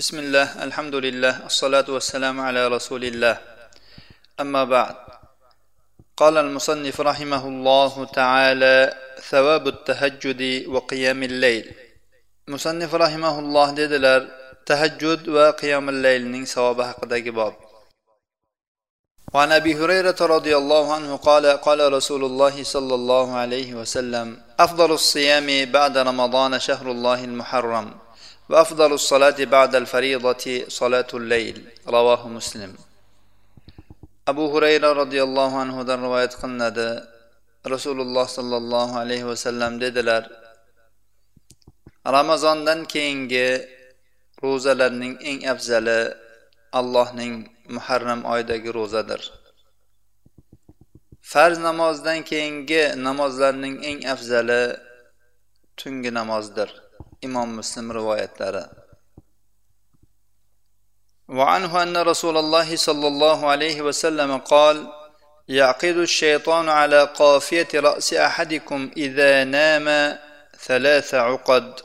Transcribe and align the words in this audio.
بسم 0.00 0.18
الله 0.18 0.64
الحمد 0.64 0.94
لله 0.94 1.34
الصلاة 1.46 1.84
والسلام 1.88 2.40
على 2.40 2.62
رسول 2.68 3.04
الله 3.04 3.36
أما 4.40 4.64
بعد 4.64 4.96
قال 6.16 6.34
المصنف 6.38 7.00
رحمه 7.00 7.42
الله 7.48 8.04
تعالى 8.04 8.76
ثواب 9.30 9.64
التهجد 9.68 10.42
وقيام 10.72 11.20
الليل 11.22 11.64
مصنف 12.48 12.94
رحمه 12.94 13.34
الله 13.38 13.66
dedilar 13.76 14.20
tahajjud 14.64 15.20
va 15.28 15.52
qiyomul 15.52 16.00
laylning 16.00 16.48
savobi 16.48 16.82
haqidagi 16.88 17.36
bob. 17.36 17.52
وعن 19.34 19.52
ابي 19.52 19.74
هريره 19.76 20.16
رضي 20.20 20.56
الله 20.56 20.94
عنه 20.94 21.16
قال 21.16 21.46
قال 21.46 21.92
رسول 21.92 22.24
الله 22.24 22.62
صلى 22.64 22.94
الله 22.94 23.26
عليه 23.36 23.74
وسلم 23.74 24.42
افضل 24.60 24.92
الصيام 24.92 25.48
بعد 25.72 25.98
رمضان 25.98 26.58
شهر 26.58 26.90
الله 26.90 27.24
المحرم 27.24 28.09
وأفضل 28.49 28.93
الصلاة 28.93 29.39
بعد 29.45 29.75
الفريضة 29.75 30.45
صلاة 30.67 31.07
الليل 31.13 31.57
رواه 31.87 32.27
مسلم 32.27 32.71
abu 34.25 34.49
hurayra 34.53 34.95
roziyallohu 34.95 35.55
anhudan 35.63 36.01
rivoyat 36.01 36.33
qilinadi 36.41 36.87
rasululloh 37.73 38.25
sollallohu 38.37 38.97
alayhi 39.03 39.25
vasallam 39.31 39.77
dedilar 39.81 40.23
ramazondan 42.15 42.79
keyingi 42.93 43.49
ro'zalarning 44.43 45.13
eng 45.29 45.39
afzali 45.53 45.99
allohning 46.79 47.33
muharram 47.75 48.21
oyidagi 48.33 48.69
ro'zadir 48.79 49.21
farz 51.31 51.57
namozdan 51.67 52.19
keyingi 52.31 52.83
namozlarning 53.07 53.75
eng 53.89 53.99
afzali 54.13 54.63
tungi 55.79 56.11
namozdir 56.19 56.69
Imom 57.22 57.48
muslim 57.56 57.92
rivoyatlari 57.92 58.64
وعنه 61.30 61.82
أن 61.82 61.96
رسول 61.96 62.36
الله 62.36 62.76
صلى 62.76 63.06
الله 63.08 63.46
عليه 63.50 63.82
وسلم 63.82 64.38
قال 64.38 64.86
يعقد 65.48 65.96
الشيطان 65.96 66.68
على 66.68 67.04
قافية 67.04 67.68
رأس 67.74 68.14
أحدكم 68.14 68.90
إذا 68.96 69.44
نام 69.44 70.18
ثلاث 70.58 71.14
عقد. 71.14 71.80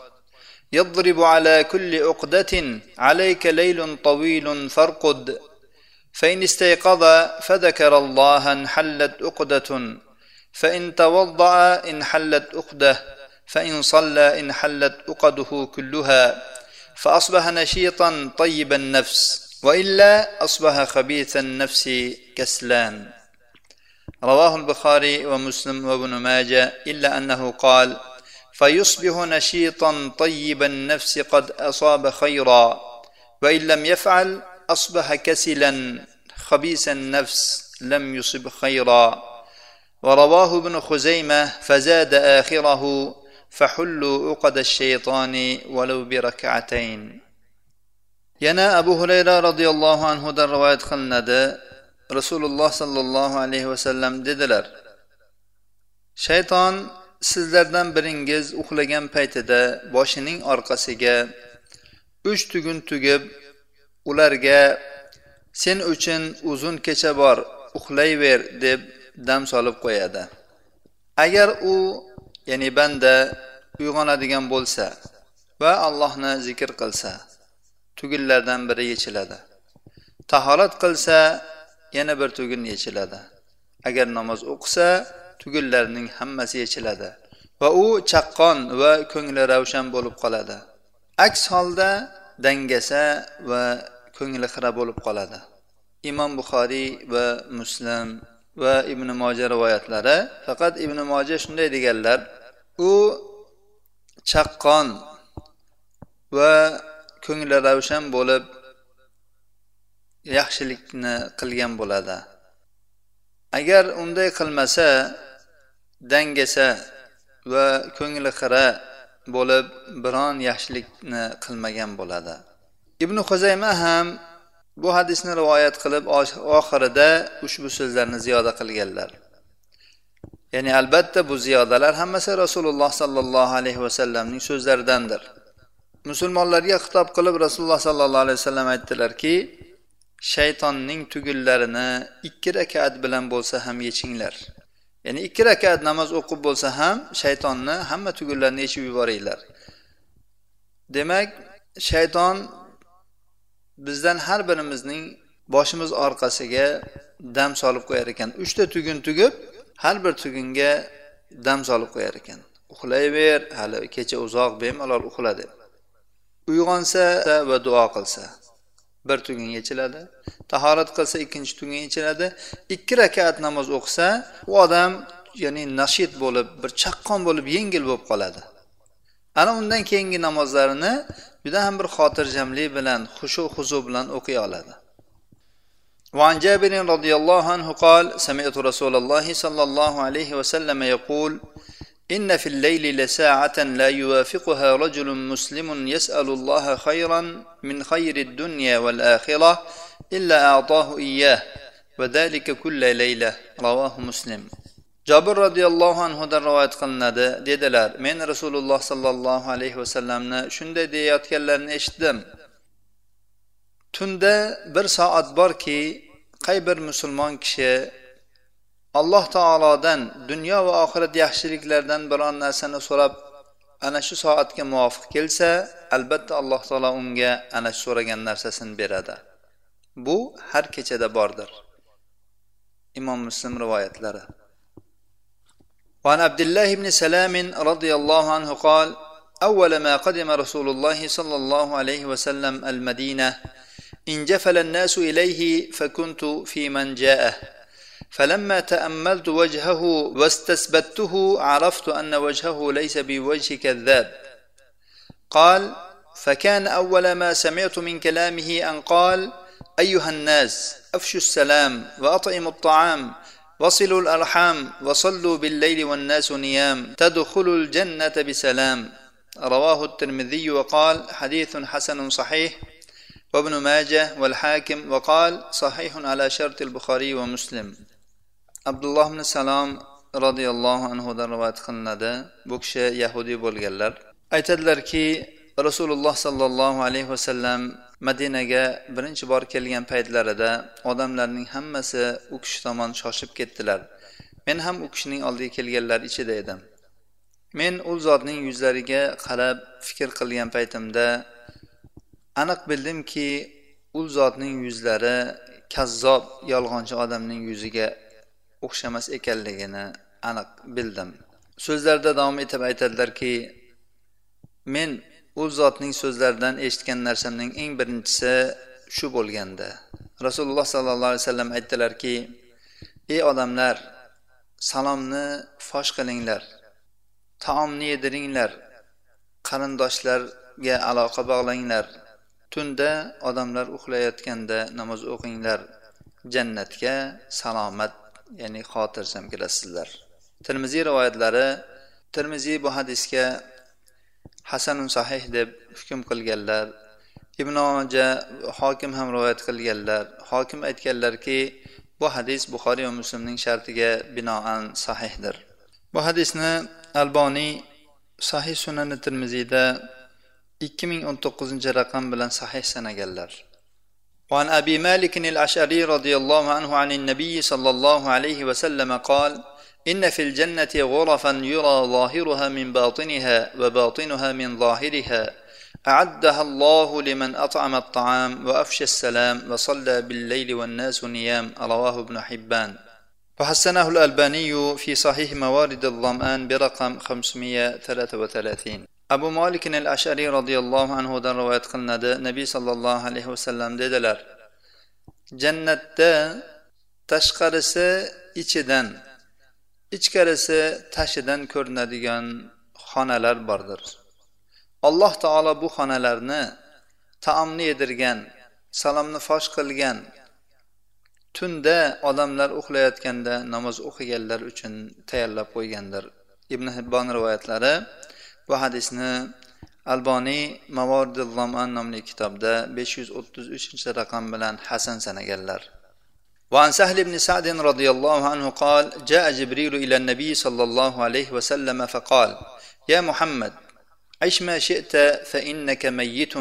يضرب 0.74 1.22
على 1.24 1.64
كل 1.64 2.04
عقدة 2.04 2.80
عليك 2.98 3.46
ليل 3.46 3.98
طويل 3.98 4.70
فارقد. 4.70 5.40
فإن 6.14 6.44
استيقظ 6.44 7.04
فذكر 7.42 7.98
الله 7.98 8.52
انحلت 8.52 9.24
عقدة. 9.24 9.98
فإن 10.52 10.96
توضأ 10.96 11.90
انحلت 11.90 12.56
عقدة. 12.56 13.15
فإن 13.48 13.82
صلى 13.82 14.40
انحلت 14.40 14.98
عقده 15.10 15.70
كلها 15.76 16.44
فأصبح 16.96 17.48
نشيطا 17.48 18.32
طيب 18.38 18.74
النفس 18.74 19.46
وإلا 19.64 20.44
أصبح 20.44 20.84
خبيث 20.84 21.38
النفس 21.38 21.90
كسلان. 22.36 23.12
رواه 24.24 24.56
البخاري 24.56 25.26
ومسلم 25.26 25.86
وابن 25.86 26.10
ماجه 26.10 26.74
إلا 26.88 27.18
أنه 27.18 27.52
قال 27.52 27.98
فيصبح 28.54 29.18
نشيطا 29.18 30.12
طيب 30.18 30.64
النفس 30.64 31.20
قد 31.20 31.52
أصاب 31.52 32.10
خيرا 32.10 32.82
وإن 33.42 33.68
لم 33.68 33.86
يفعل 33.86 34.42
أصبح 34.70 35.16
كسلا 35.16 36.06
خبيث 36.38 36.88
النفس 36.88 37.72
لم 37.82 38.16
يصب 38.16 38.50
خيرا. 38.50 39.24
ورواه 40.04 40.58
ابن 40.58 40.80
خزيمة 40.80 41.46
فزاد 41.62 42.14
آخره 42.14 43.16
فحلوا 43.55 44.31
عقد 44.31 44.59
الشيطان 44.59 45.59
ولو 45.71 46.05
بركعتين 46.05 47.21
yana 48.41 48.77
abu 48.81 48.93
hurayra 49.01 49.43
roziyallohu 49.49 50.05
anhudan 50.13 50.49
rivoyat 50.55 50.83
qilinadi 50.91 51.41
rasululloh 52.19 52.71
sollallohu 52.81 53.37
alayhi 53.45 53.69
vasallam 53.73 54.25
dedilar 54.29 54.65
shayton 56.27 56.75
sizlardan 57.31 57.89
biringiz 57.97 58.47
uxlagan 58.61 59.05
paytida 59.15 59.61
boshining 59.95 60.39
orqasiga 60.53 61.17
uch 62.31 62.43
tugun 62.53 62.79
tugib 62.89 63.23
ularga 64.11 64.61
sen 65.63 65.79
uchun 65.93 66.23
uzun 66.53 66.77
kecha 66.87 67.13
bor 67.21 67.39
uxlayver 67.79 68.41
deb 68.65 68.81
dam 69.29 69.43
solib 69.53 69.77
qo'yadi 69.85 70.23
agar 71.25 71.49
u 71.73 71.75
ya'ni 72.50 72.70
banda 72.78 73.14
uyg'onadigan 73.82 74.46
bo'lsa 74.54 74.86
va 75.62 75.72
allohni 75.88 76.32
zikr 76.48 76.70
qilsa 76.82 77.12
tugunlardan 78.00 78.62
biri 78.70 78.86
yechiladi. 78.94 79.38
Tahorat 80.32 80.74
qilsa 80.84 81.18
yana 81.98 82.14
bir 82.20 82.30
tugun 82.38 82.64
yechiladi. 82.74 83.20
Agar 83.88 84.08
namoz 84.18 84.42
o'qisa 84.54 84.88
tugunlarning 85.42 86.08
hammasi 86.18 86.56
yechiladi 86.64 87.10
va 87.62 87.70
u 87.84 87.86
chaqqon 88.12 88.58
va 88.80 88.92
ko'ngli 89.14 89.42
ravshan 89.54 89.86
bo'lib 89.96 90.16
qoladi. 90.24 90.58
Aks 91.26 91.42
holda 91.54 91.90
dangasa 92.46 93.04
va 93.50 93.64
ko'ngli 94.18 94.48
xira 94.54 94.70
bo'lib 94.80 94.98
qoladi. 95.06 95.40
Imom 96.10 96.32
buxoriy 96.40 96.90
va 97.14 97.26
muslim 97.60 98.08
va 98.62 98.76
ibn 98.94 99.08
moja 99.22 99.46
rivoyatlari. 99.54 100.18
Faqat 100.46 100.74
ibn 100.86 100.98
moja 101.12 101.36
shunday 101.44 101.68
deganlar 101.76 102.20
u 102.90 102.94
chaqqon 104.30 104.88
va 106.38 106.54
ko'ngli 107.26 107.58
ravshan 107.68 108.04
bo'lib 108.16 108.44
yaxshilikni 110.38 111.16
qilgan 111.40 111.72
bo'ladi. 111.80 112.18
Agar 113.60 113.84
unday 114.04 114.30
qilmasa 114.40 114.90
dangasa 116.12 116.70
va 117.52 117.68
ko'ngli 117.98 118.32
xira 118.40 118.66
bo'lib 119.36 119.66
biron 120.04 120.36
yaxshilikni 120.50 121.24
qilmagan 121.44 121.92
bo'ladi. 122.00 122.36
Ibn 123.04 123.18
huzayma 123.28 123.72
ham 123.84 124.08
bu 124.82 124.90
hadisni 124.98 125.32
rivoyat 125.42 125.76
qilib 125.84 126.06
oxirida 126.60 127.10
ushbu 127.46 127.70
so'zlarni 127.78 128.20
ziyoda 128.26 128.52
qilganlar. 128.60 129.10
Ya'ni 130.56 130.72
albatta 130.80 131.30
bu 131.30 131.36
ziyodalar 131.46 131.94
hammasi 132.02 132.32
rasululloh 132.44 132.92
sollallohu 133.02 133.54
alayhi 133.62 133.82
vasallamning 133.88 134.42
so'zlaridandir. 134.50 135.22
Musulmonlarga 136.12 136.78
xitob 136.86 137.08
qilib 137.18 137.36
rasululloh 137.46 137.80
sollallohu 137.88 138.24
alayhi 138.26 138.40
vasallam 138.42 138.68
aytdilarki 138.76 139.36
shaytonning 140.34 141.02
tugullarini 141.14 141.90
ikki 142.30 142.50
rakat 142.60 142.94
bilan 143.04 143.24
bo'lsa 143.34 143.56
ham 143.66 143.78
yechinglar. 143.88 144.34
Ya'ni 145.06 145.20
ikki 145.28 145.44
rakat 145.50 145.80
namoz 145.90 146.10
o'qib 146.20 146.40
bo'lsa 146.48 146.68
ham 146.80 146.98
shaytonni 147.22 147.76
hamma 147.90 148.12
tugullarini 148.20 148.62
yechib 148.66 148.84
yuboringlar. 148.90 149.40
Demak 150.96 151.30
shayton 151.90 152.38
bizdan 153.78 154.18
har 154.18 154.48
birimizning 154.50 155.04
boshimiz 155.48 155.92
orqasiga 156.06 156.68
dam 157.38 157.56
solib 157.56 157.84
qo'yar 157.90 158.08
ekan. 158.14 158.30
Uchta 158.44 158.64
tugun 158.76 159.00
tugib 159.08 159.34
har 159.84 160.04
bir 160.04 160.14
tugunga 160.24 160.72
dam 161.48 161.60
solib 161.70 161.90
qo'yar 161.96 162.16
ekan. 162.22 162.40
Uxlayver 162.74 163.40
hali 163.60 163.88
kecha 163.96 164.18
uzoq 164.26 164.52
bemalol 164.62 165.04
uxla 165.10 165.34
deb 165.42 165.50
uyg'onsa 166.52 167.04
va 167.50 167.58
duo 167.66 167.86
qilsa 167.96 168.24
bir 169.08 169.20
tugun 169.28 169.50
yechiladi 169.58 170.02
tahorat 170.52 170.90
qilsa 170.98 171.18
ikkinchi 171.26 171.54
tugun 171.60 171.80
yechiladi. 171.86 172.28
Ikki 172.76 172.94
rakat 173.02 173.36
namoz 173.46 173.68
o'qisa 173.78 174.08
u 174.52 174.54
odam 174.66 174.92
ya'ni 175.44 175.64
nashid 175.82 176.12
bo'lib 176.24 176.48
bir 176.62 176.72
chaqqon 176.82 177.20
bo'lib 177.28 177.48
yengil 177.58 177.84
bo'lib 177.90 178.06
qoladi. 178.12 178.42
ana 179.41 179.53
undan 179.61 179.83
keyingi 179.91 180.19
namozlarini 180.27 180.93
juda 181.45 181.59
ham 181.65 181.75
bir 181.81 181.89
xotirjamlik 181.97 182.69
bilan 182.77 183.01
xushu 183.19 183.45
huzu 183.55 183.79
bilan 183.87 184.07
o'qiy 184.19 184.39
oladi 184.47 184.75
وعن 186.19 186.39
جابر 186.39 186.73
رضي 186.95 187.13
الله 187.17 187.45
عنه 187.55 187.69
قال 187.73 188.21
سمعت 188.21 188.57
رسول 188.59 188.95
الله 188.97 189.27
صلى 189.45 189.63
الله 189.63 189.93
عليه 190.07 190.31
وسلم 190.39 190.83
يقول 190.83 191.41
إن 192.11 192.37
في 192.37 192.49
الليل 192.49 192.97
لساعة 192.97 193.57
لا 193.81 193.89
يوافقها 193.89 194.77
رجل 194.77 195.09
مسلم 195.33 195.89
يسأل 195.89 196.29
الله 196.29 196.77
خيرا 196.77 197.45
من 197.63 197.85
خير 197.85 198.17
الدنيا 198.17 198.79
والآخرة 198.79 199.53
إلا 200.13 200.47
أعطاه 200.47 200.99
إياه 200.99 201.43
وذلك 201.99 202.51
كل 202.51 202.97
ليلة 202.97 203.37
رواه 203.61 204.01
مسلم 204.01 204.49
jobir 205.10 205.36
roziyallohu 205.46 206.02
anhudan 206.08 206.42
rivoyat 206.48 206.74
qilinadi. 206.82 207.28
Dedilar 207.50 207.90
men 208.06 208.18
rasululloh 208.32 208.80
sollallohu 208.92 209.48
alayhi 209.56 209.78
vasallamni 209.84 210.40
shunday 210.56 210.86
deyayotganlarini 210.96 211.72
eshitdim. 211.78 212.18
Tunda 213.96 214.34
bir 214.76 214.86
soat 214.98 215.28
borki 215.38 215.80
qay 216.46 216.58
bir 216.68 216.78
musulmon 216.90 217.34
kishi 217.44 217.74
alloh 219.00 219.26
taolodan 219.36 220.02
dunyo 220.30 220.58
va 220.68 220.74
oxirat 220.86 221.14
yaxshiliklaridan 221.24 222.02
biron 222.12 222.36
narsani 222.46 222.80
so'rab 222.88 223.14
ana 223.88 224.00
shu 224.08 224.16
soatga 224.26 224.64
muvofiq 224.74 225.06
kelsa 225.16 225.50
albatta 225.96 226.34
alloh 226.42 226.62
taolo 226.70 226.90
unga 227.02 227.32
ana 227.58 227.70
shu 227.76 227.82
so'ragan 227.88 228.20
narsasini 228.30 228.74
beradi. 228.82 229.16
Bu 230.06 230.18
har 230.52 230.66
kechada 230.76 231.08
bordir. 231.18 231.50
Imom 233.00 233.20
muslim 233.28 233.54
rivoyatlari. 233.64 234.24
وعن 236.06 236.22
عبد 236.22 236.42
الله 236.42 236.76
بن 236.76 236.90
سلام 236.90 237.54
رضي 237.58 237.96
الله 237.96 238.32
عنه 238.32 238.54
قال 238.54 238.96
أول 239.44 239.78
ما 239.78 239.98
قدم 239.98 240.32
رسول 240.32 240.70
الله 240.70 241.08
صلى 241.08 241.36
الله 241.36 241.78
عليه 241.78 242.06
وسلم 242.06 242.66
المدينة 242.66 243.40
انجفل 244.08 244.58
الناس 244.58 244.98
إليه 244.98 245.72
فكنت 245.72 246.26
في 246.26 246.70
من 246.70 246.96
جاءه. 246.96 247.36
فلما 248.12 248.60
تأملت 248.60 249.28
وجهه 249.28 249.82
واستثبته 250.16 251.42
عرفت 251.42 251.90
أن 251.90 252.16
وجهه 252.16 252.72
ليس 252.72 252.98
بوجه 252.98 253.56
كذاب. 253.56 254.12
قال 255.30 255.76
فكان 256.16 256.68
أول 256.68 257.12
ما 257.12 257.34
سمعت 257.34 257.80
من 257.80 258.00
كلامه 258.00 258.70
أن 258.70 258.82
قال 258.82 259.34
أيها 259.80 260.10
الناس 260.10 260.76
أفشوا 260.96 261.20
السلام 261.20 261.90
وأطعموا 262.00 262.52
الطعام 262.52 263.14
وصلوا 263.60 264.02
الأرحام 264.02 264.72
وصلوا 264.82 265.38
بالليل 265.38 265.86
والناس 265.86 266.32
نيام 266.32 266.94
تدخلوا 266.98 267.58
الجنة 267.58 268.16
بسلام. 268.28 268.80
رواه 269.40 269.86
الترمذي 269.86 270.50
وقال 270.50 271.10
حديث 271.10 271.58
حسن 271.58 272.10
صحيح. 272.10 272.52
وابن 273.34 273.58
ماجه 273.58 274.16
والحاكم 274.20 274.92
وقال 274.92 275.44
صحيح 275.52 275.98
على 275.98 276.30
شرط 276.30 276.62
البخاري 276.62 277.14
ومسلم. 277.14 277.76
abdulloh 278.66 279.08
ibn 279.12 279.22
salom 279.22 279.70
roziyallohu 280.26 280.86
anhudan 280.94 281.30
rivoyat 281.34 281.58
qilinadi 281.66 282.12
bu 282.50 282.56
kishi 282.64 282.86
yahudiy 283.04 283.38
bo'lganlar 283.46 283.94
aytadilarki 284.38 285.06
rasululloh 285.64 286.16
sollallohu 286.16 286.84
alayhi 286.84 287.10
vasallam 287.10 287.78
madinaga 288.00 288.84
birinchi 288.96 289.28
bor 289.28 289.42
kelgan 289.54 289.86
paytlarida 289.92 290.52
odamlarning 290.84 291.48
hammasi 291.56 292.20
u 292.36 292.38
kishi 292.44 292.60
tomon 292.64 292.92
shoshib 293.02 293.32
ketdilar. 293.38 293.80
Men 294.48 294.58
ham 294.60 294.84
u 294.86 294.88
kishining 294.94 295.24
oldiga 295.24 295.52
kelganlar 295.58 296.02
ichida 296.10 296.34
edim. 296.42 296.60
Men 297.54 297.74
u 297.92 298.00
zotning 298.00 298.40
yuzlariga 298.48 299.04
qarab 299.26 299.58
fikr 299.88 300.10
qilgan 300.20 300.50
paytimda 300.56 301.08
aniq 302.42 302.62
bildimki 302.70 303.30
u 304.00 304.02
zotning 304.18 304.56
yuzlari 304.68 305.18
kazzob 305.76 306.24
yolg'onchi 306.54 306.96
odamning 307.04 307.42
yuziga 307.50 307.88
o'xshamas 308.66 309.06
ekanligini 309.18 309.86
aniq 310.30 310.50
bildim. 310.76 311.10
So'zlarida 311.66 312.12
davom 312.20 312.38
etib 312.44 312.62
aytadilarki 312.70 313.34
men 314.76 314.92
u 315.42 315.44
zotning 315.60 315.94
so'zlaridan 316.02 316.56
eshitgan 316.66 317.00
narsamning 317.08 317.52
eng 317.64 317.72
birinchisi 317.80 318.34
shu 318.96 319.08
bo'lganda 319.16 319.68
rasululloh 320.28 320.68
sollallohu 320.74 321.12
alayhi 321.12 321.24
vasallam 321.24 321.50
aytdilarki 321.58 322.16
ey 323.16 323.22
odamlar 323.32 323.76
salomni 324.72 325.26
fosh 325.70 325.92
qilinglar 325.98 326.42
taomni 327.46 327.86
yediringlar 327.94 328.52
qarindoshlarga 329.50 330.76
aloqa 330.90 331.22
bog'langlar 331.32 331.86
tunda 332.54 332.90
odamlar 333.30 333.68
uxlayotganda 333.78 334.60
namoz 334.80 335.02
o'qinglar 335.14 335.60
jannatga 336.34 336.96
salomat 337.40 337.94
ya'ni 338.42 338.62
xotirjam 338.72 339.26
kelasizlar. 339.32 339.88
Termiziy 340.48 340.84
rivoyatlari 340.90 341.48
termiziy 342.16 342.58
bu 342.64 342.70
hadisga 342.78 343.26
hasanun 344.51 344.89
sahih 344.97 345.23
deb 345.37 345.49
hukm 345.79 346.01
qilganlar 346.11 346.67
ibn 347.43 347.57
oja 347.57 348.07
hokim 348.61 348.93
ham 348.99 349.09
rivoyat 349.15 349.41
qilganlar 349.47 350.05
hokim 350.31 350.61
aytganlarki 350.69 351.39
bu 352.01 352.07
hadis 352.17 352.43
buxoriy 352.53 352.85
va 352.89 352.95
muslimning 353.01 353.39
shartiga 353.45 353.91
binoan 354.17 354.63
sahihdir 354.85 355.35
bu 355.95 356.01
hadisni 356.07 356.53
alboniy 357.03 357.53
sahih 358.31 358.57
sunani 358.65 358.97
termiziyda 359.05 359.65
ikki 360.67 360.85
ming 360.91 361.03
o'n 361.09 361.17
to'qqizinchi 361.25 361.71
raqam 361.81 362.05
bilan 362.13 362.31
sahih 362.41 362.65
sanaganlar 362.75 363.33
وعن 364.31 364.49
ابي 364.61 364.79
مالك 364.79 365.15
الاشعري 365.19 365.81
رضي 365.95 366.17
الله 366.21 366.45
عنه 366.57 366.71
عن 366.77 366.91
النبي 366.99 367.43
صلى 367.43 367.71
الله 367.75 368.01
عليه 368.15 368.41
وسلم 368.49 368.91
قال 369.11 369.33
إن 369.88 370.10
في 370.10 370.22
الجنة 370.22 370.74
غرفا 370.76 371.30
يرى 371.30 371.78
ظاهرها 371.96 372.50
من 372.50 372.74
باطنها 372.74 373.52
وباطنها 373.60 374.32
من 374.32 374.60
ظاهرها. 374.60 375.34
أعدها 375.88 376.42
الله 376.42 377.02
لمن 377.02 377.36
أطعم 377.36 377.76
الطعام 377.76 378.48
وأفشى 378.48 378.84
السلام 378.84 379.52
وصلى 379.52 380.02
بالليل 380.02 380.54
والناس 380.54 381.04
نيام 381.04 381.54
رواه 381.60 382.00
ابن 382.00 382.22
حبان. 382.22 382.76
وحسنه 383.40 383.88
الألباني 383.90 384.78
في 384.78 384.96
صحيح 384.96 385.34
موارد 385.34 385.86
الظمآن 385.86 386.48
برقم 386.48 387.00
533 387.00 388.96
abu 389.10 389.30
molik 389.32 389.68
al 389.68 389.88
ashariy 389.96 390.30
roziyallohu 390.38 390.94
anhudan 391.00 391.38
rivoyat 391.38 391.66
qilinadi 391.72 392.12
nabiy 392.28 392.46
sollallohu 392.56 393.06
alayhi 393.10 393.30
vasallam 393.34 393.72
dedilar 393.82 394.18
jannatda 395.42 396.14
tashqarisi 397.12 397.90
ichidan 398.42 398.88
ichkarisi 399.98 400.62
tashidan 400.96 401.42
ko'rinadigan 401.54 402.26
xonalar 402.90 403.38
bordir. 403.50 403.82
Alloh 404.88 405.14
taolo 405.24 405.54
bu 405.62 405.68
xonalarni 405.78 406.44
taomni 407.26 407.64
yedirgan 407.72 408.20
salomni 408.82 409.20
fosh 409.28 409.48
qilgan 409.56 409.98
tunda 411.38 411.78
odamlar 412.10 412.50
uxlayotganda 412.60 413.36
namoz 413.54 413.78
o'qiganlar 413.90 414.40
uchun 414.52 414.74
tayyorlab 415.10 415.48
qo'ygandir. 415.56 416.04
Ibn 416.56 416.68
hibbon 416.78 417.08
rivoyatlari 417.16 417.74
bu 418.48 418.54
hadisni 418.64 419.14
alboniy 419.94 420.44
mavoridil 420.80 421.32
nomli 421.78 422.02
kitobda 422.10 422.54
besh 422.78 422.94
yuz 423.00 423.10
o'ttiz 423.20 423.46
uchinchi 423.58 423.90
raqam 424.00 424.26
bilan 424.34 424.56
hasan 424.68 424.98
sanaganlar. 425.06 425.62
وعن 426.56 426.72
سهل 426.72 427.04
بن 427.04 427.18
سعد 427.18 427.48
رضي 427.48 427.90
الله 427.90 428.28
عنه 428.28 428.50
قال 428.50 429.06
جاء 429.06 429.32
جبريل 429.32 429.76
إلى 429.76 429.96
النبي 429.96 430.34
صلى 430.34 430.64
الله 430.64 431.04
عليه 431.04 431.32
وسلم 431.32 431.86
فقال 431.86 432.38
يا 432.90 433.02
محمد 433.02 433.54
عش 434.22 434.42
ما 434.42 434.60
شئت 434.60 434.98
فإنك 435.26 435.86
ميت 435.86 436.34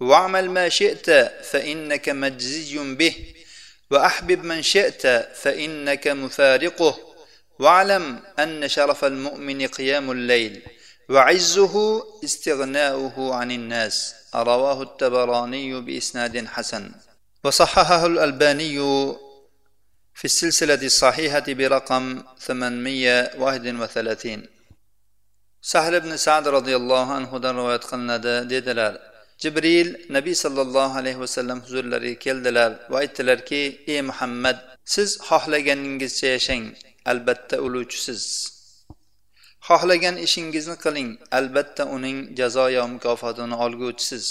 واعمل 0.00 0.50
ما 0.50 0.68
شئت 0.68 1.10
فإنك 1.50 2.08
مجزي 2.08 2.94
به 2.94 3.14
وأحبب 3.90 4.44
من 4.44 4.62
شئت 4.62 5.06
فإنك 5.34 6.08
مفارقه 6.08 6.98
واعلم 7.58 8.20
أن 8.38 8.68
شرف 8.68 9.04
المؤمن 9.04 9.66
قيام 9.66 10.10
الليل 10.10 10.62
وعزه 11.10 12.04
استغناؤه 12.24 13.34
عن 13.34 13.50
الناس. 13.50 14.14
رواه 14.34 14.82
التبراني 14.82 15.80
بإسناد 15.80 16.46
حسن. 16.46 16.90
وصححه 17.43 18.05
الألباني 18.05 18.77
في 20.19 20.25
السلسلة 20.25 20.81
الصحيحة 20.91 21.47
برقم 21.47 22.23
831 22.39 24.57
sahl 25.61 25.93
ibn 25.99 26.11
sad 26.25 26.45
roziyallohu 26.57 27.11
anhudan 27.19 27.53
rivoyat 27.59 27.83
qilinadi 27.91 28.35
dedilar 28.53 28.93
jibril 29.43 29.87
nabiy 30.15 30.35
sollallohu 30.43 30.93
alayhi 31.01 31.19
vasallam 31.23 31.59
huzurlariga 31.65 32.19
keldilar 32.25 32.71
va 32.91 32.97
aytdilarki 33.03 33.61
ey 33.93 34.01
muhammad 34.09 34.57
siz 34.93 35.09
xohlaganingizcha 35.29 36.27
yashang 36.35 36.65
albatta 37.11 37.55
o'luvchisiz 37.65 38.21
xohlagan 39.67 40.15
ishingizni 40.25 40.75
qiling 40.83 41.09
albatta 41.39 41.83
uning 41.95 42.17
jazoyo 42.39 42.83
mukofotini 42.93 43.55
olguvchisiz 43.65 44.25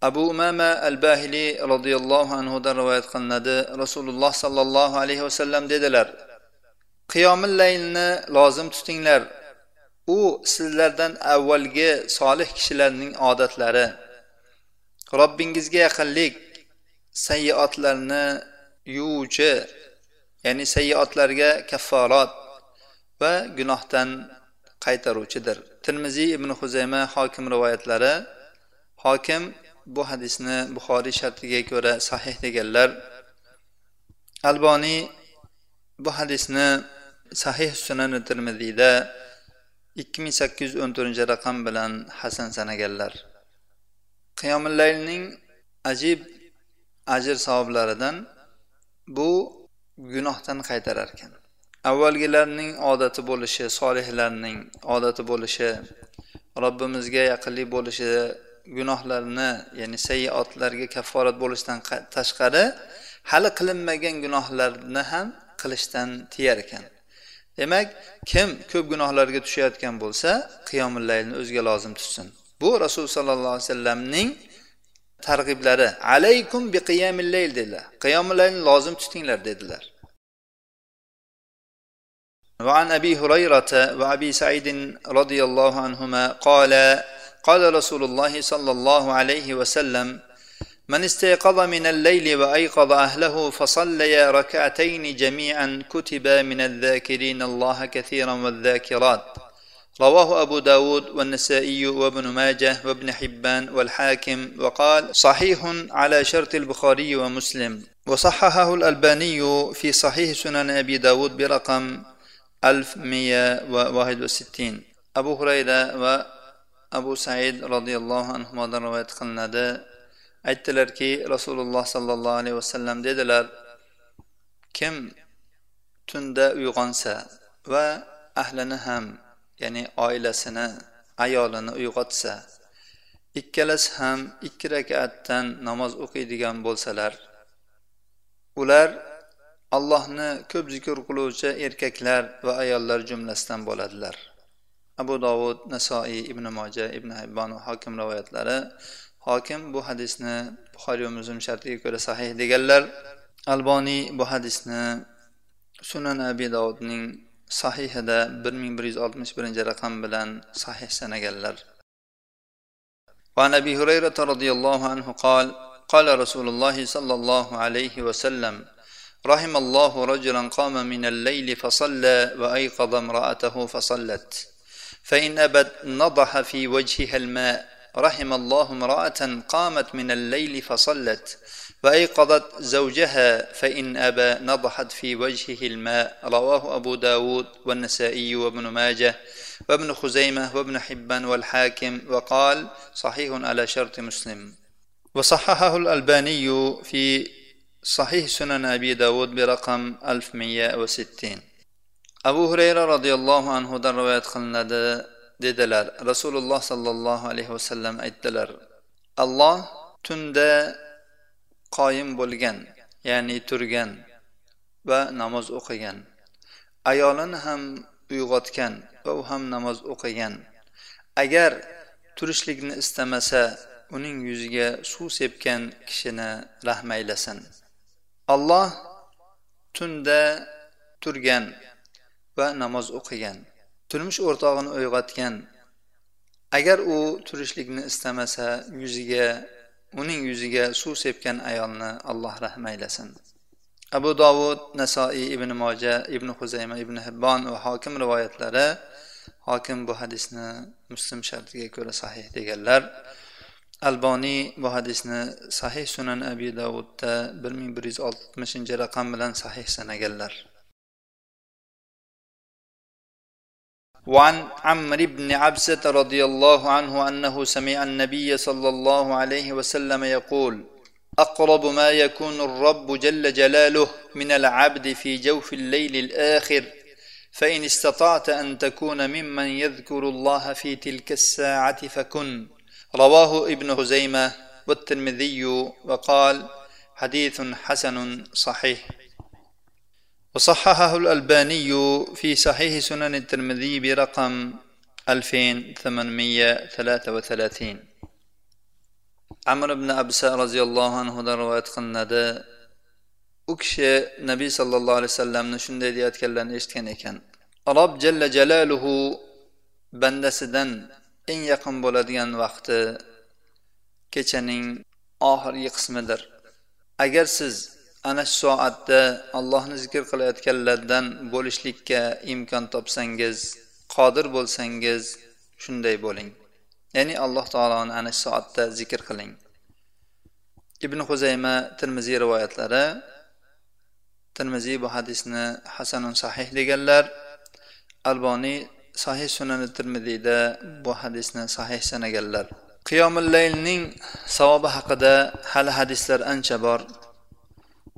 abu 0.01 0.29
umama 0.29 0.69
al 0.89 1.01
bahili 1.01 1.45
roziyallohu 1.73 2.33
anhudan 2.41 2.73
rivoyat 2.81 3.05
qilinadi. 3.13 3.57
Rasululloh 3.83 4.31
sollallohu 4.43 4.95
alayhi 5.03 5.23
vasallam 5.27 5.63
dedilar 5.73 6.07
qiyomil 7.13 7.53
laylni 7.61 8.09
lozim 8.35 8.67
tutinglar. 8.75 9.21
U 10.17 10.19
sizlardan 10.53 11.13
avvalgi 11.35 11.91
solih 12.17 12.49
kishilarning 12.57 13.11
odatlari. 13.29 13.87
Robbingizga 15.19 15.79
yaqinlik 15.87 16.35
sayyiotlarni 17.27 18.25
yuvuvchi 18.97 19.51
ya'ni 20.45 20.65
sayyiotlarga 20.75 21.51
kafforat 21.71 22.31
va 23.21 23.33
gunohdan 23.57 24.09
qaytaruvchidir. 24.85 25.57
Termiziy 25.85 26.29
ibn 26.37 26.49
huzayma 26.59 27.01
hokim 27.15 27.45
rivoyatlari 27.53 28.13
hokim 29.05 29.43
bu 29.95 30.01
hadisni 30.09 30.57
buxoriy 30.75 31.13
shartiga 31.21 31.59
ko'ra 31.71 31.93
sahih 32.09 32.35
deganlar 32.45 32.89
alboniy 34.49 34.99
bu 36.05 36.11
hadisni 36.19 36.67
sahih 37.43 37.71
sunani 37.85 38.19
termiziyda 38.29 38.89
ikki 40.01 40.17
ming 40.23 40.33
sakkiz 40.41 40.69
yuz 40.73 40.81
o'n 40.83 40.91
to'rtinchi 40.95 41.23
raqam 41.33 41.57
bilan 41.67 41.91
hasan 42.19 42.49
sanaganlar. 42.57 43.13
Qiyomillaylning 44.39 45.23
ajib 45.91 46.19
ajr 47.15 47.35
savoblaridan 47.47 48.15
bu 49.17 49.29
gunohdan 50.13 50.59
qaytarar 50.69 51.09
ekan 51.15 51.31
avvalgilarning 51.89 52.71
odati 52.91 53.21
bo'lishi 53.29 53.65
solihlarning 53.79 54.57
odati 54.95 55.23
bo'lishi 55.31 55.69
robbimizga 56.63 57.23
yaqinlik 57.33 57.67
bo'lishi 57.75 58.09
gunohlarni 58.77 59.49
ya'ni 59.81 59.97
sayyiotlarga 60.07 60.87
kafforat 60.95 61.35
bo'lishdan 61.43 61.77
tashqari 62.15 62.65
hali 63.31 63.49
qilinmagan 63.59 64.15
gunohlarni 64.25 65.01
ham 65.11 65.27
qilishdan 65.61 66.09
tiyar 66.33 66.57
ekan. 66.65 66.83
Demak 67.59 67.87
kim 68.31 68.49
ko'p 68.71 68.85
gunohlarga 68.93 69.39
tushayotgan 69.45 69.95
bo'lsa 70.03 70.29
qiyomillaylni 70.69 71.33
o'ziga 71.41 71.61
lozim 71.69 71.93
tutsin. 71.99 72.27
Bu 72.61 72.69
rasululloh 72.83 73.15
sollallohu 73.17 73.53
alayhi 73.55 73.67
vasallamning 73.67 74.29
targ'iblari. 75.27 75.89
Alaykum 76.15 76.63
bi 76.73 76.79
qiyamillayl 76.89 77.51
dedilar. 77.59 77.85
Qiyomillaylni 78.03 78.61
lozim 78.69 78.95
tutinglar 79.01 79.39
dedilar. 79.49 79.83
وعن 82.59 82.91
أبي 82.91 83.17
هريرة 83.17 83.71
وأبي 83.73 84.31
سعيد 84.31 84.97
رضي 85.07 85.43
الله 85.43 85.79
عنهما 85.79 86.27
قال 86.27 87.01
قال 87.43 87.73
رسول 87.73 88.03
الله 88.03 88.41
صلى 88.41 88.71
الله 88.71 89.11
عليه 89.11 89.53
وسلم 89.53 90.19
من 90.89 91.03
استيقظ 91.03 91.59
من 91.59 91.85
الليل 91.85 92.35
وأيقظ 92.35 92.91
أهله 92.91 93.49
فصليا 93.49 94.31
ركعتين 94.31 95.15
جميعا 95.15 95.83
كتب 95.89 96.27
من 96.27 96.61
الذاكرين 96.61 97.41
الله 97.41 97.85
كثيرا 97.85 98.33
والذاكرات 98.33 99.23
رواه 100.01 100.41
أبو 100.41 100.59
داود 100.59 101.09
والنسائي 101.09 101.87
وابن 101.87 102.27
ماجه 102.27 102.77
وابن 102.85 103.11
حبان 103.13 103.69
والحاكم 103.69 104.49
وقال 104.59 105.15
صحيح 105.15 105.59
على 105.91 106.23
شرط 106.23 106.55
البخاري 106.55 107.15
ومسلم 107.15 107.83
وصححه 108.07 108.73
الألباني 108.73 109.41
في 109.73 109.91
صحيح 109.91 110.37
سنن 110.37 110.69
أبي 110.69 110.97
داود 110.97 111.37
برقم 111.37 112.03
1161 112.65 114.81
abu 115.19 115.31
hurayra 115.39 115.79
va 116.01 116.15
abu 116.99 117.11
said 117.25 117.55
roziyallohu 117.75 118.29
anhudan 118.37 118.81
rivoyat 118.87 119.11
qilinadi. 119.17 119.67
Aytdilarki 120.49 121.11
rasululloh 121.33 121.83
sollallohu 121.95 122.39
alayhi 122.41 122.57
vasallam 122.61 122.97
dedilar 123.07 123.45
kim 124.77 124.95
tunda 126.09 126.45
uyg'onsa 126.59 127.13
va 127.73 127.85
ahlini 128.43 128.77
ham 128.85 129.05
ya'ni 129.63 129.83
oilasini 130.05 130.67
ayolini 131.25 131.71
uyg'otsa 131.79 132.33
ikkalasi 133.39 133.89
ham 133.99 134.19
ikki 134.47 134.67
rakatdan 134.75 135.45
namoz 135.67 135.91
o'qiydigan 136.03 136.55
bo'lsalar 136.65 137.13
ular 138.61 138.89
allohni 139.76 140.30
ko'p 140.52 140.66
zikr 140.74 140.96
qiluvchi 141.08 141.48
erkaklar 141.66 142.22
va 142.46 142.52
ayollar 142.64 143.00
jumlasidan 143.10 143.60
bo'ladilar 143.68 144.16
abu 145.02 145.14
dovud 145.26 145.58
nasoiy 145.74 146.20
ibn 146.32 146.44
moja 146.58 146.86
ibn 146.98 147.10
hibbon 147.20 147.50
va 147.56 147.60
hokim 147.68 147.92
rivoyatlari 148.00 148.58
hokim 149.28 149.60
bu 149.74 149.80
hadisni 149.88 150.36
buxoriy 150.74 151.04
va 151.08 151.12
muslim 151.18 151.38
shartiga 151.46 151.78
ko'ra 151.84 151.98
sahih 152.08 152.30
deganlar 152.40 152.82
alboniy 153.54 154.02
bu 154.18 154.24
hadisni 154.32 154.82
sunan 155.90 156.18
abi 156.30 156.46
dovudning 156.56 157.04
sahihida 157.62 158.18
bir 158.44 158.54
ming 158.62 158.74
bir 158.78 158.84
yuz 158.90 158.98
oltmish 159.04 159.32
birinchi 159.36 159.62
raqam 159.70 159.94
bilan 160.04 160.28
sahih 160.64 160.90
sanaganlar 161.00 161.56
وعن 163.36 163.54
ابي 163.60 163.72
هريره 163.80 164.18
رضي 164.32 164.48
الله 164.56 164.80
عنه 164.92 165.06
قال 165.24 165.46
قال 165.92 166.06
رسول 166.22 166.46
الله 166.52 166.76
صلى 166.94 167.14
الله 167.18 167.46
عليه 167.64 167.94
وسلم 168.06 168.54
رحم 169.25 169.57
الله 169.57 170.05
رجلا 170.05 170.47
قام 170.47 170.85
من 170.85 171.05
الليل 171.05 171.55
فصلى 171.55 172.33
وأيقظ 172.37 172.95
امرأته 172.95 173.65
فصلت. 173.65 174.47
فإن 175.03 175.39
أبت 175.39 175.71
نضح 175.83 176.41
في 176.41 176.67
وجهها 176.67 177.17
الماء 177.17 177.69
رحم 177.97 178.33
الله 178.33 178.71
امرأة 178.71 179.41
قامت 179.49 179.95
من 179.95 180.11
الليل 180.11 180.61
فصلت 180.61 181.37
وأيقظت 181.83 182.61
زوجها 182.61 183.53
فإن 183.53 183.97
أبى 183.97 184.45
نضحت 184.45 184.91
في 184.91 185.15
وجهه 185.15 185.67
الماء. 185.67 186.19
رواه 186.23 186.75
أبو 186.75 186.95
داود 186.95 187.45
والنسائي 187.65 188.35
وابن 188.35 188.67
ماجه 188.67 189.15
وابن 189.69 189.93
خزيمة 189.93 190.55
وابن 190.55 190.79
حبان 190.79 191.25
والحاكم 191.25 191.99
وقال 192.09 192.67
صحيح 192.95 193.33
على 193.33 193.67
شرط 193.67 193.99
مسلم. 193.99 194.53
وصححه 195.15 195.77
الألباني 195.77 196.47
في 196.83 197.27
صحيح 197.84 198.26
سنن 198.26 198.64
أبي 198.64 198.94
داود 198.94 199.30
برقم 199.34 199.94
1160 200.04 201.50
abu 202.24 202.42
hurayra 202.50 202.84
roziyallohu 202.94 203.48
anhudan 203.58 203.96
rivoyat 204.00 204.26
qilinadi 204.32 204.84
dedilar 205.44 205.86
rasululloh 206.10 206.60
sollallohu 206.70 207.24
alayhi 207.32 207.52
vasallam 207.56 207.96
aytdilar 208.06 208.48
alloh 209.24 209.58
tunda 210.06 210.50
qoyim 211.78 212.08
bo'lgan 212.20 212.56
ya'ni 213.10 213.36
turgan 213.48 213.90
va 214.88 215.00
namoz 215.20 215.46
o'qigan 215.58 215.96
ayolini 216.92 217.38
ham 217.46 217.62
uyg'otgan 218.14 218.72
va 219.04 219.12
u 219.20 219.22
ham 219.30 219.42
namoz 219.54 219.78
o'qigan 219.92 220.34
agar 221.22 221.52
turishlikni 222.16 222.74
istamasa 222.82 223.42
uning 223.96 224.16
yuziga 224.28 224.68
suv 224.92 225.08
sepgan 225.18 225.62
kishini 225.88 226.30
rahm 226.68 226.88
aylasin 226.96 227.38
alloh 228.33 228.69
tunda 229.73 230.21
turgan 231.01 231.45
va 232.37 232.47
namoz 232.61 232.87
o'qigan 232.99 233.37
turmush 233.89 234.19
o'rtog'ini 234.27 234.69
uyg'otgan. 234.77 235.35
Agar 236.57 236.79
u 236.95 236.97
turishlikni 237.27 237.81
istamasa 237.91 238.47
yuziga 238.81 239.25
uning 240.01 240.21
yuziga 240.29 240.63
suv 240.81 240.95
sepgan 241.03 241.37
ayolni 241.49 241.91
alloh 242.11 242.33
rahm 242.45 242.63
aylasin. 242.71 243.09
Abu 243.97 244.11
dovud 244.21 244.59
nasoiy 244.81 245.25
ibn 245.35 245.49
moja 245.63 245.95
ibn 246.15 246.29
huzayma 246.39 246.75
ibn 246.83 246.97
hibbon 247.05 247.41
va 247.51 247.59
hokim 247.65 247.93
rivoyatlari 248.03 248.67
hokim 249.49 249.87
bu 249.87 249.93
hadisni 250.01 250.47
muslim 250.93 251.19
shartiga 251.29 251.67
ko'ra 251.75 251.93
sahih 252.01 252.25
deganlar 252.37 252.81
alboniy 253.89 254.41
bu 254.61 254.67
hadisni 254.75 255.21
sahih 255.59 255.85
sunan 255.95 256.21
abi 256.31 256.47
davudda 256.61 257.13
bir 257.43 257.51
ming 257.59 257.71
bir 257.77 257.83
yuz 257.89 257.99
oltmishinchi 258.07 258.73
raqam 258.83 259.07
وعن 264.13 264.35
عمرو 264.63 265.05
بن 265.17 265.31
عبسة 265.31 265.83
رضي 265.99 266.21
الله 266.29 266.61
عنه 266.69 266.93
أنه 267.09 267.35
سمع 267.55 267.83
النبي 267.83 268.37
صلى 268.37 268.69
الله 268.69 269.05
عليه 269.15 269.53
وسلم 269.53 270.03
يقول 270.03 270.55
أقرب 271.19 271.65
ما 271.65 271.89
يكون 271.89 272.41
الرب 272.41 272.99
جل 272.99 273.33
جلاله 273.33 273.87
من 274.15 274.31
العبد 274.31 274.93
في 274.93 275.17
جوف 275.17 275.53
الليل 275.53 275.95
الآخر 275.95 276.63
فإن 277.31 277.63
استطعت 277.63 278.29
أن 278.29 278.57
تكون 278.57 279.09
ممن 279.09 279.47
يذكر 279.47 280.09
الله 280.09 280.53
في 280.53 280.75
تلك 280.75 281.11
الساعة 281.11 281.87
فكن 281.87 282.47
رواه 282.95 283.47
ابن 283.53 283.69
هزيمة 283.69 284.31
والترمذي 284.67 285.45
وقال 285.89 286.47
حديث 286.95 287.41
حسن 287.41 288.23
صحيح. 288.33 288.89
وصححه 290.35 290.97
الألباني 290.97 291.69
في 292.15 292.35
صحيح 292.35 292.79
سنن 292.79 293.15
الترمذي 293.15 293.79
برقم 293.79 294.53
2833 295.09 297.79
عمر 299.47 299.73
بن 299.73 299.91
أبساء 299.91 300.35
رضي 300.35 300.63
الله 300.63 300.99
عنه 300.99 301.21
در 301.21 301.59
قندا 301.59 302.45
أكش 303.49 303.81
نبي 304.19 304.49
صلى 304.49 304.77
الله 304.77 304.93
عليه 304.97 305.07
وسلم 305.13 305.45
نشن 305.55 305.79
ديات 305.79 306.17
كلا 306.17 306.43
نشتكن 306.43 307.21
رب 307.67 307.97
جل 308.03 308.21
جلاله 308.37 308.85
بندسدن 309.93 310.71
eng 311.31 311.41
yaqin 311.51 311.75
bo'ladigan 311.85 312.31
vaqti 312.43 312.79
kechaning 314.13 314.65
oxirgi 315.31 315.69
qismidir. 315.77 316.21
Agar 317.05 317.25
siz 317.37 317.55
ana 318.09 318.23
shu 318.25 318.37
soatda 318.41 319.01
allohni 319.39 319.77
zikr 319.83 320.03
qilayotganlardan 320.11 321.05
bo'lishlikka 321.33 322.01
imkon 322.33 322.63
topsangiz 322.73 323.37
qodir 323.95 324.25
bo'lsangiz 324.35 325.03
shunday 325.63 325.95
bo'ling. 326.05 326.29
Ya'ni 326.97 327.15
alloh 327.25 327.45
taoloni 327.55 327.93
ana 327.99 328.11
shu 328.15 328.21
soatda 328.25 328.63
zikr 328.79 329.01
qiling. 329.09 329.31
Ibn 330.85 330.99
huzayma 331.09 331.55
termiziy 331.79 332.17
rivoyatlari 332.23 332.85
termiziy 334.37 334.77
bu 334.83 334.87
hadisni 334.95 335.45
hasanun 335.75 336.15
sahih 336.23 336.47
deganlar 336.57 337.03
alboniy 338.09 338.59
sahih 339.03 339.29
sunani 339.37 339.67
termiziyda 339.77 340.37
bu 340.85 340.91
hadisni 341.01 341.43
sahih 341.57 341.81
sanaganlar. 341.91 342.45
Qiyomullaylning 342.89 343.83
savobi 344.37 344.69
haqida 344.75 345.13
hali 345.53 345.71
hadislar 345.79 346.19
ancha 346.33 346.57
bor. 346.65 346.79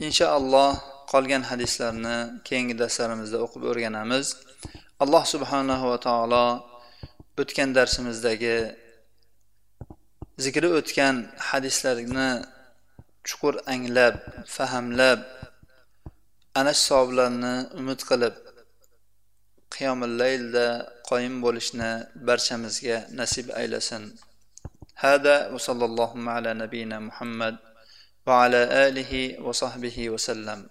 Inshaalloh 0.08 0.72
qolgan 1.12 1.44
hadislarni 1.51 2.18
keyingi 2.48 2.75
darslarimizda 2.82 3.38
o'qib 3.46 3.63
o'rganamiz. 3.72 4.27
Alloh 5.04 5.24
subhanahu 5.34 5.86
va 5.92 5.98
taolo 6.08 6.46
o'tgan 7.42 7.70
darsimizdagi 7.77 8.58
zikri 10.44 10.70
o'tgan 10.80 11.16
hadislarni 11.50 12.30
chuqur 13.27 13.56
anglab 13.74 14.16
fahamlab 14.56 15.20
ana 16.60 16.72
shu 16.77 16.84
savoblarni 16.89 17.56
umid 17.80 18.00
qilib 18.10 18.36
qiyomil 19.78 20.14
laylda 20.22 20.66
qoyim 21.10 21.36
bo'lishni 21.46 21.92
barchamizga 22.28 22.98
nasib 23.20 23.48
aylasin. 23.62 24.04
Hada 25.04 25.36
va 25.54 25.60
sallallohu 25.68 26.26
ala 26.36 26.52
nabiyina 26.64 26.98
muhammad 27.08 27.56
va 28.28 28.34
ala 28.46 28.62
alihi 28.86 29.38
va 29.46 29.54
sahbihi 29.62 30.10
vasallam 30.14 30.66